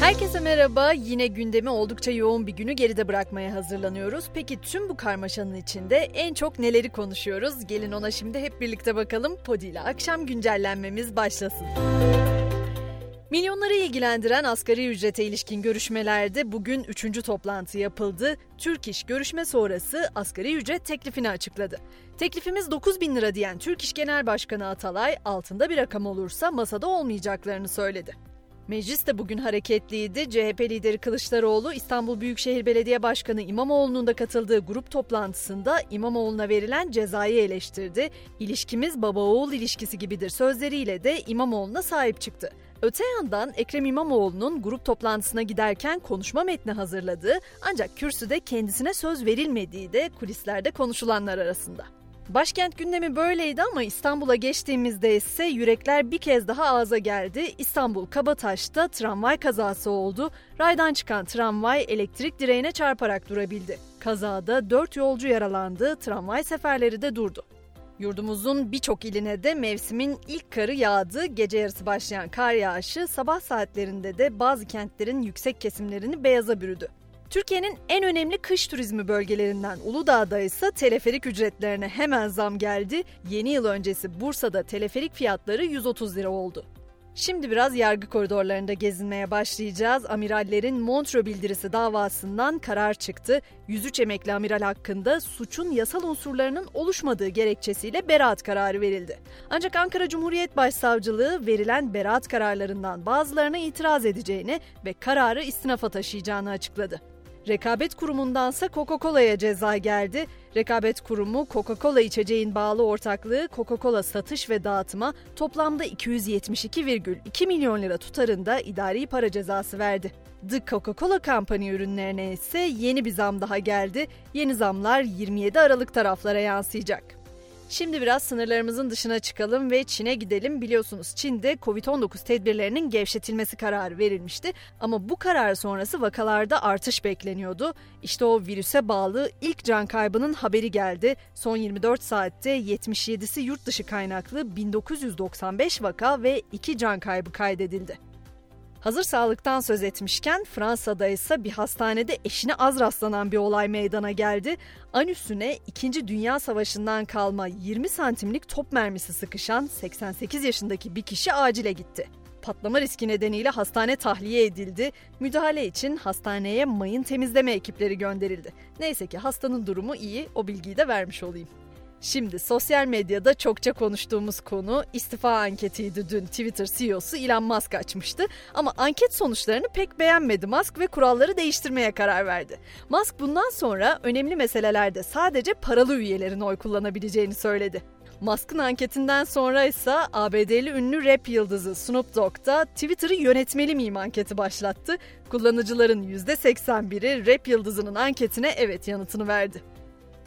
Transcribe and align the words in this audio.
Herkese 0.00 0.40
merhaba. 0.40 0.92
Yine 0.92 1.26
gündemi 1.26 1.70
oldukça 1.70 2.10
yoğun 2.10 2.46
bir 2.46 2.52
günü 2.52 2.72
geride 2.72 3.08
bırakmaya 3.08 3.54
hazırlanıyoruz. 3.54 4.24
Peki 4.34 4.60
tüm 4.60 4.88
bu 4.88 4.96
karmaşanın 4.96 5.54
içinde 5.54 5.96
en 5.96 6.34
çok 6.34 6.58
neleri 6.58 6.88
konuşuyoruz? 6.88 7.66
Gelin 7.66 7.92
ona 7.92 8.10
şimdi 8.10 8.38
hep 8.38 8.60
birlikte 8.60 8.96
bakalım. 8.96 9.36
Podi 9.44 9.66
ile 9.66 9.80
akşam 9.80 10.26
güncellenmemiz 10.26 11.16
başlasın. 11.16 11.66
Milyonları 13.30 13.74
ilgilendiren 13.74 14.44
asgari 14.44 14.88
ücrete 14.88 15.24
ilişkin 15.24 15.62
görüşmelerde 15.62 16.52
bugün 16.52 16.84
üçüncü 16.84 17.22
toplantı 17.22 17.78
yapıldı. 17.78 18.36
Türk 18.58 18.88
İş 18.88 19.02
görüşme 19.02 19.44
sonrası 19.44 20.08
asgari 20.14 20.56
ücret 20.56 20.84
teklifini 20.84 21.30
açıkladı. 21.30 21.78
Teklifimiz 22.18 22.70
9 22.70 23.00
bin 23.00 23.16
lira 23.16 23.34
diyen 23.34 23.58
Türk 23.58 23.82
İş 23.82 23.92
Genel 23.92 24.26
Başkanı 24.26 24.68
Atalay 24.68 25.16
altında 25.24 25.70
bir 25.70 25.76
rakam 25.76 26.06
olursa 26.06 26.50
masada 26.50 26.86
olmayacaklarını 26.86 27.68
söyledi. 27.68 28.29
Meclis 28.70 29.06
de 29.06 29.18
bugün 29.18 29.38
hareketliydi. 29.38 30.30
CHP 30.30 30.60
lideri 30.60 30.98
Kılıçdaroğlu 30.98 31.72
İstanbul 31.72 32.20
Büyükşehir 32.20 32.66
Belediye 32.66 33.02
Başkanı 33.02 33.42
İmamoğlu'nun 33.42 34.06
da 34.06 34.14
katıldığı 34.14 34.58
grup 34.58 34.90
toplantısında 34.90 35.78
İmamoğlu'na 35.90 36.48
verilen 36.48 36.90
cezayı 36.90 37.42
eleştirdi. 37.42 38.10
İlişkimiz 38.40 39.02
baba 39.02 39.20
oğul 39.20 39.52
ilişkisi 39.52 39.98
gibidir 39.98 40.28
sözleriyle 40.28 41.04
de 41.04 41.20
İmamoğlu'na 41.26 41.82
sahip 41.82 42.20
çıktı. 42.20 42.50
Öte 42.82 43.04
yandan 43.16 43.52
Ekrem 43.56 43.84
İmamoğlu'nun 43.84 44.62
grup 44.62 44.84
toplantısına 44.84 45.42
giderken 45.42 45.98
konuşma 45.98 46.44
metni 46.44 46.72
hazırladığı 46.72 47.38
ancak 47.70 47.96
kürsüde 47.96 48.40
kendisine 48.40 48.94
söz 48.94 49.24
verilmediği 49.24 49.92
de 49.92 50.10
kulislerde 50.20 50.70
konuşulanlar 50.70 51.38
arasında. 51.38 51.99
Başkent 52.34 52.78
gündemi 52.78 53.16
böyleydi 53.16 53.62
ama 53.62 53.82
İstanbul'a 53.82 54.34
geçtiğimizde 54.34 55.16
ise 55.16 55.44
yürekler 55.44 56.10
bir 56.10 56.18
kez 56.18 56.48
daha 56.48 56.64
ağza 56.64 56.98
geldi. 56.98 57.54
İstanbul 57.58 58.06
Kabataş'ta 58.06 58.88
tramvay 58.88 59.36
kazası 59.36 59.90
oldu. 59.90 60.30
Raydan 60.60 60.92
çıkan 60.92 61.24
tramvay 61.24 61.84
elektrik 61.88 62.38
direğine 62.38 62.72
çarparak 62.72 63.28
durabildi. 63.28 63.78
Kazada 64.00 64.70
4 64.70 64.96
yolcu 64.96 65.28
yaralandı, 65.28 65.96
tramvay 65.96 66.44
seferleri 66.44 67.02
de 67.02 67.16
durdu. 67.16 67.42
Yurdumuzun 67.98 68.72
birçok 68.72 69.04
iline 69.04 69.42
de 69.42 69.54
mevsimin 69.54 70.18
ilk 70.28 70.50
karı 70.50 70.74
yağdı. 70.74 71.24
Gece 71.26 71.58
yarısı 71.58 71.86
başlayan 71.86 72.28
kar 72.28 72.52
yağışı 72.52 73.06
sabah 73.06 73.40
saatlerinde 73.40 74.18
de 74.18 74.38
bazı 74.38 74.66
kentlerin 74.66 75.22
yüksek 75.22 75.60
kesimlerini 75.60 76.24
beyaza 76.24 76.60
bürüdü. 76.60 76.88
Türkiye'nin 77.30 77.78
en 77.88 78.04
önemli 78.04 78.38
kış 78.38 78.66
turizmi 78.66 79.08
bölgelerinden 79.08 79.78
Uludağ'da 79.84 80.40
ise 80.40 80.70
teleferik 80.70 81.26
ücretlerine 81.26 81.88
hemen 81.88 82.28
zam 82.28 82.58
geldi. 82.58 83.02
Yeni 83.28 83.50
yıl 83.50 83.64
öncesi 83.64 84.20
Bursa'da 84.20 84.62
teleferik 84.62 85.14
fiyatları 85.14 85.64
130 85.64 86.16
lira 86.16 86.28
oldu. 86.28 86.64
Şimdi 87.14 87.50
biraz 87.50 87.76
yargı 87.76 88.06
koridorlarında 88.06 88.72
gezinmeye 88.72 89.30
başlayacağız. 89.30 90.06
Amirallerin 90.06 90.80
Montreux 90.80 91.26
bildirisi 91.26 91.72
davasından 91.72 92.58
karar 92.58 92.94
çıktı. 92.94 93.40
103 93.68 94.00
emekli 94.00 94.32
amiral 94.32 94.60
hakkında 94.60 95.20
suçun 95.20 95.70
yasal 95.70 96.02
unsurlarının 96.02 96.68
oluşmadığı 96.74 97.28
gerekçesiyle 97.28 98.08
beraat 98.08 98.42
kararı 98.42 98.80
verildi. 98.80 99.18
Ancak 99.50 99.76
Ankara 99.76 100.08
Cumhuriyet 100.08 100.56
Başsavcılığı 100.56 101.46
verilen 101.46 101.94
beraat 101.94 102.28
kararlarından 102.28 103.06
bazılarına 103.06 103.58
itiraz 103.58 104.06
edeceğini 104.06 104.60
ve 104.84 104.92
kararı 104.92 105.42
istinafa 105.42 105.88
taşıyacağını 105.88 106.50
açıkladı. 106.50 107.00
Rekabet 107.48 107.94
Kurumu'ndansa 107.94 108.68
Coca-Cola'ya 108.68 109.38
ceza 109.38 109.76
geldi. 109.76 110.26
Rekabet 110.56 111.00
Kurumu 111.00 111.46
Coca-Cola 111.50 112.00
içeceğin 112.00 112.54
bağlı 112.54 112.86
ortaklığı 112.86 113.48
Coca-Cola 113.56 114.02
satış 114.02 114.50
ve 114.50 114.64
dağıtıma 114.64 115.14
toplamda 115.36 115.86
272,2 115.86 117.46
milyon 117.46 117.82
lira 117.82 117.96
tutarında 117.96 118.60
idari 118.60 119.06
para 119.06 119.30
cezası 119.30 119.78
verdi. 119.78 120.12
The 120.50 120.56
Coca-Cola 120.56 121.24
Company 121.24 121.70
ürünlerine 121.70 122.32
ise 122.32 122.58
yeni 122.58 123.04
bir 123.04 123.10
zam 123.10 123.40
daha 123.40 123.58
geldi. 123.58 124.06
Yeni 124.34 124.54
zamlar 124.54 125.02
27 125.02 125.60
Aralık 125.60 125.94
taraflara 125.94 126.40
yansıyacak. 126.40 127.19
Şimdi 127.72 128.02
biraz 128.02 128.22
sınırlarımızın 128.22 128.90
dışına 128.90 129.18
çıkalım 129.18 129.70
ve 129.70 129.84
Çin'e 129.84 130.14
gidelim. 130.14 130.60
Biliyorsunuz 130.60 131.14
Çin'de 131.14 131.52
Covid-19 131.52 132.24
tedbirlerinin 132.24 132.90
gevşetilmesi 132.90 133.56
kararı 133.56 133.98
verilmişti. 133.98 134.52
Ama 134.80 135.08
bu 135.08 135.16
karar 135.16 135.54
sonrası 135.54 136.00
vakalarda 136.00 136.62
artış 136.62 137.04
bekleniyordu. 137.04 137.74
İşte 138.02 138.24
o 138.24 138.40
virüse 138.40 138.88
bağlı 138.88 139.30
ilk 139.40 139.64
can 139.64 139.86
kaybının 139.86 140.32
haberi 140.34 140.70
geldi. 140.70 141.14
Son 141.34 141.56
24 141.56 142.02
saatte 142.02 142.58
77'si 142.58 143.40
yurt 143.40 143.66
dışı 143.66 143.84
kaynaklı 143.84 144.56
1995 144.56 145.82
vaka 145.82 146.22
ve 146.22 146.42
2 146.52 146.78
can 146.78 147.00
kaybı 147.00 147.32
kaydedildi. 147.32 148.09
Hazır 148.80 149.02
sağlıktan 149.02 149.60
söz 149.60 149.82
etmişken 149.82 150.44
Fransa'da 150.44 151.08
ise 151.08 151.44
bir 151.44 151.50
hastanede 151.50 152.18
eşine 152.24 152.54
az 152.54 152.80
rastlanan 152.80 153.32
bir 153.32 153.36
olay 153.36 153.68
meydana 153.68 154.10
geldi. 154.10 154.56
Anüsüne 154.92 155.58
2. 155.66 156.08
Dünya 156.08 156.38
Savaşı'ndan 156.38 157.04
kalma 157.04 157.46
20 157.46 157.88
santimlik 157.88 158.48
top 158.48 158.72
mermisi 158.72 159.12
sıkışan 159.12 159.66
88 159.66 160.44
yaşındaki 160.44 160.96
bir 160.96 161.02
kişi 161.02 161.32
acile 161.32 161.72
gitti. 161.72 162.08
Patlama 162.42 162.80
riski 162.80 163.08
nedeniyle 163.08 163.48
hastane 163.48 163.96
tahliye 163.96 164.44
edildi. 164.44 164.92
Müdahale 165.20 165.66
için 165.66 165.96
hastaneye 165.96 166.64
mayın 166.64 167.02
temizleme 167.02 167.52
ekipleri 167.52 167.98
gönderildi. 167.98 168.52
Neyse 168.80 169.06
ki 169.06 169.18
hastanın 169.18 169.66
durumu 169.66 169.96
iyi, 169.96 170.28
o 170.34 170.46
bilgiyi 170.46 170.76
de 170.76 170.88
vermiş 170.88 171.22
olayım. 171.22 171.48
Şimdi 172.02 172.38
sosyal 172.38 172.86
medyada 172.86 173.34
çokça 173.34 173.72
konuştuğumuz 173.72 174.40
konu 174.40 174.84
istifa 174.92 175.38
anketiydi 175.38 176.08
dün 176.08 176.26
Twitter 176.26 176.66
CEO'su 176.66 177.16
Elon 177.16 177.42
Musk 177.42 177.74
açmıştı. 177.74 178.26
Ama 178.54 178.72
anket 178.76 179.14
sonuçlarını 179.14 179.66
pek 179.74 179.98
beğenmedi 179.98 180.46
Musk 180.46 180.78
ve 180.78 180.86
kuralları 180.86 181.36
değiştirmeye 181.36 181.92
karar 181.92 182.26
verdi. 182.26 182.58
Musk 182.88 183.20
bundan 183.20 183.50
sonra 183.50 183.98
önemli 184.02 184.36
meselelerde 184.36 185.02
sadece 185.02 185.54
paralı 185.54 185.96
üyelerin 185.96 186.40
oy 186.40 186.56
kullanabileceğini 186.56 187.34
söyledi. 187.34 187.82
Musk'ın 188.20 188.58
anketinden 188.58 189.24
sonra 189.24 189.64
ise 189.64 189.94
ABD'li 190.12 190.70
ünlü 190.70 191.04
rap 191.04 191.28
yıldızı 191.28 191.74
Snoop 191.74 192.16
Dogg 192.16 192.46
da 192.46 192.64
Twitter'ı 192.64 193.14
yönetmeli 193.14 193.74
miyim 193.74 193.96
anketi 193.96 194.38
başlattı. 194.38 194.96
Kullanıcıların 195.28 196.02
%81'i 196.02 197.26
rap 197.26 197.48
yıldızının 197.48 197.94
anketine 197.94 198.54
evet 198.56 198.88
yanıtını 198.88 199.28
verdi. 199.28 199.62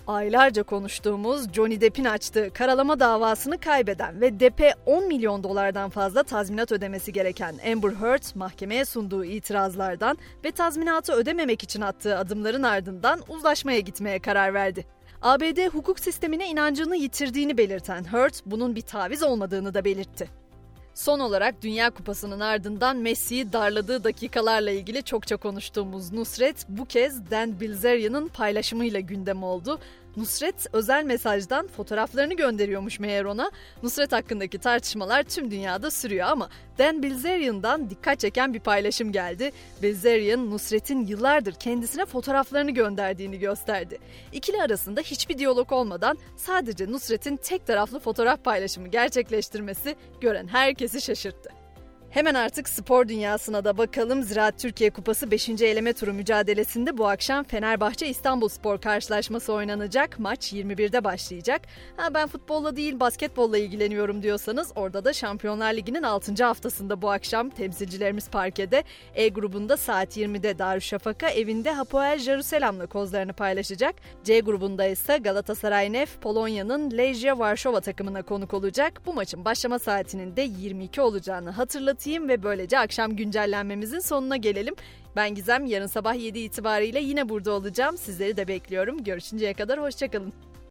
Aylarca 0.07 0.63
konuştuğumuz 0.63 1.53
Johnny 1.53 1.81
Depp'in 1.81 2.05
açtığı 2.05 2.53
karalama 2.53 2.99
davasını 2.99 3.57
kaybeden 3.57 4.21
ve 4.21 4.39
Depp'e 4.39 4.73
10 4.85 5.07
milyon 5.07 5.43
dolardan 5.43 5.89
fazla 5.89 6.23
tazminat 6.23 6.71
ödemesi 6.71 7.13
gereken 7.13 7.55
Amber 7.71 7.91
Heard 7.91 8.23
mahkemeye 8.35 8.85
sunduğu 8.85 9.25
itirazlardan 9.25 10.17
ve 10.45 10.51
tazminatı 10.51 11.13
ödememek 11.13 11.63
için 11.63 11.81
attığı 11.81 12.17
adımların 12.17 12.63
ardından 12.63 13.21
uzlaşmaya 13.29 13.79
gitmeye 13.79 14.19
karar 14.19 14.53
verdi. 14.53 14.85
ABD 15.21 15.67
hukuk 15.67 15.99
sistemine 15.99 16.47
inancını 16.47 16.95
yitirdiğini 16.95 17.57
belirten 17.57 18.03
Heard 18.03 18.33
bunun 18.45 18.75
bir 18.75 18.81
taviz 18.81 19.23
olmadığını 19.23 19.73
da 19.73 19.85
belirtti. 19.85 20.42
Son 20.93 21.19
olarak 21.19 21.61
Dünya 21.61 21.89
Kupası'nın 21.89 22.39
ardından 22.39 22.97
Messi'yi 22.97 23.53
darladığı 23.53 24.03
dakikalarla 24.03 24.71
ilgili 24.71 25.03
çokça 25.03 25.37
konuştuğumuz 25.37 26.11
Nusret 26.11 26.65
bu 26.69 26.85
kez 26.85 27.31
Dan 27.31 27.59
Bilzerian'ın 27.59 28.27
paylaşımıyla 28.27 28.99
gündem 28.99 29.43
oldu. 29.43 29.79
Nusret 30.17 30.67
özel 30.73 31.03
mesajdan 31.03 31.67
fotoğraflarını 31.67 32.33
gönderiyormuş 32.33 32.99
meğer 32.99 33.25
ona. 33.25 33.51
Nusret 33.83 34.11
hakkındaki 34.11 34.57
tartışmalar 34.57 35.23
tüm 35.23 35.51
dünyada 35.51 35.91
sürüyor 35.91 36.27
ama 36.27 36.49
Dan 36.77 37.03
Bilzerian'dan 37.03 37.89
dikkat 37.89 38.19
çeken 38.19 38.53
bir 38.53 38.59
paylaşım 38.59 39.11
geldi. 39.11 39.51
Bilzerian, 39.81 40.51
Nusret'in 40.51 41.05
yıllardır 41.05 41.53
kendisine 41.53 42.05
fotoğraflarını 42.05 42.71
gönderdiğini 42.71 43.39
gösterdi. 43.39 43.97
İkili 44.31 44.61
arasında 44.61 45.01
hiçbir 45.01 45.37
diyalog 45.37 45.71
olmadan 45.71 46.17
sadece 46.37 46.91
Nusret'in 46.91 47.37
tek 47.37 47.67
taraflı 47.67 47.99
fotoğraf 47.99 48.43
paylaşımı 48.43 48.87
gerçekleştirmesi 48.87 49.95
gören 50.21 50.47
herkesi 50.47 51.01
şaşırttı. 51.01 51.62
Hemen 52.13 52.33
artık 52.33 52.69
spor 52.69 53.07
dünyasına 53.07 53.65
da 53.65 53.77
bakalım. 53.77 54.23
Ziraat 54.23 54.59
Türkiye 54.59 54.89
Kupası 54.89 55.31
5. 55.31 55.49
eleme 55.49 55.93
turu 55.93 56.13
mücadelesinde 56.13 56.97
bu 56.97 57.07
akşam 57.07 57.43
Fenerbahçe 57.43 58.07
İstanbul 58.07 58.47
Spor 58.47 58.81
karşılaşması 58.81 59.53
oynanacak. 59.53 60.19
Maç 60.19 60.53
21'de 60.53 61.03
başlayacak. 61.03 61.61
Ha 61.97 62.13
ben 62.13 62.27
futbolla 62.27 62.75
değil 62.75 62.99
basketbolla 62.99 63.57
ilgileniyorum 63.57 64.23
diyorsanız 64.23 64.71
orada 64.75 65.05
da 65.05 65.13
Şampiyonlar 65.13 65.73
Ligi'nin 65.73 66.03
6. 66.03 66.43
haftasında 66.43 67.01
bu 67.01 67.11
akşam 67.11 67.49
temsilcilerimiz 67.49 68.29
parkede. 68.29 68.83
E 69.15 69.27
grubunda 69.27 69.77
saat 69.77 70.17
20'de 70.17 70.59
Darüşşafaka 70.59 71.29
evinde 71.29 71.71
Hapoel 71.71 72.17
Jerusalem'la 72.19 72.85
kozlarını 72.85 73.33
paylaşacak. 73.33 73.95
C 74.23 74.39
grubunda 74.39 74.85
ise 74.85 75.17
Galatasaray 75.17 75.93
Nef 75.93 76.21
Polonya'nın 76.21 76.91
Legia 76.91 77.39
Varşova 77.39 77.81
takımına 77.81 78.21
konuk 78.21 78.53
olacak. 78.53 79.01
Bu 79.05 79.13
maçın 79.13 79.45
başlama 79.45 79.79
saatinin 79.79 80.35
de 80.35 80.41
22 80.41 81.01
olacağını 81.01 81.49
hatırlatıyor 81.49 82.02
anlatayım 82.03 82.29
ve 82.29 82.43
böylece 82.43 82.79
akşam 82.79 83.15
güncellenmemizin 83.15 83.99
sonuna 83.99 84.37
gelelim. 84.37 84.75
Ben 85.15 85.35
Gizem 85.35 85.65
yarın 85.65 85.87
sabah 85.87 86.15
7 86.15 86.39
itibariyle 86.39 86.99
yine 86.99 87.29
burada 87.29 87.51
olacağım. 87.51 87.97
Sizleri 87.97 88.37
de 88.37 88.47
bekliyorum. 88.47 89.03
Görüşünceye 89.03 89.53
kadar 89.53 89.79
hoşçakalın. 89.81 90.33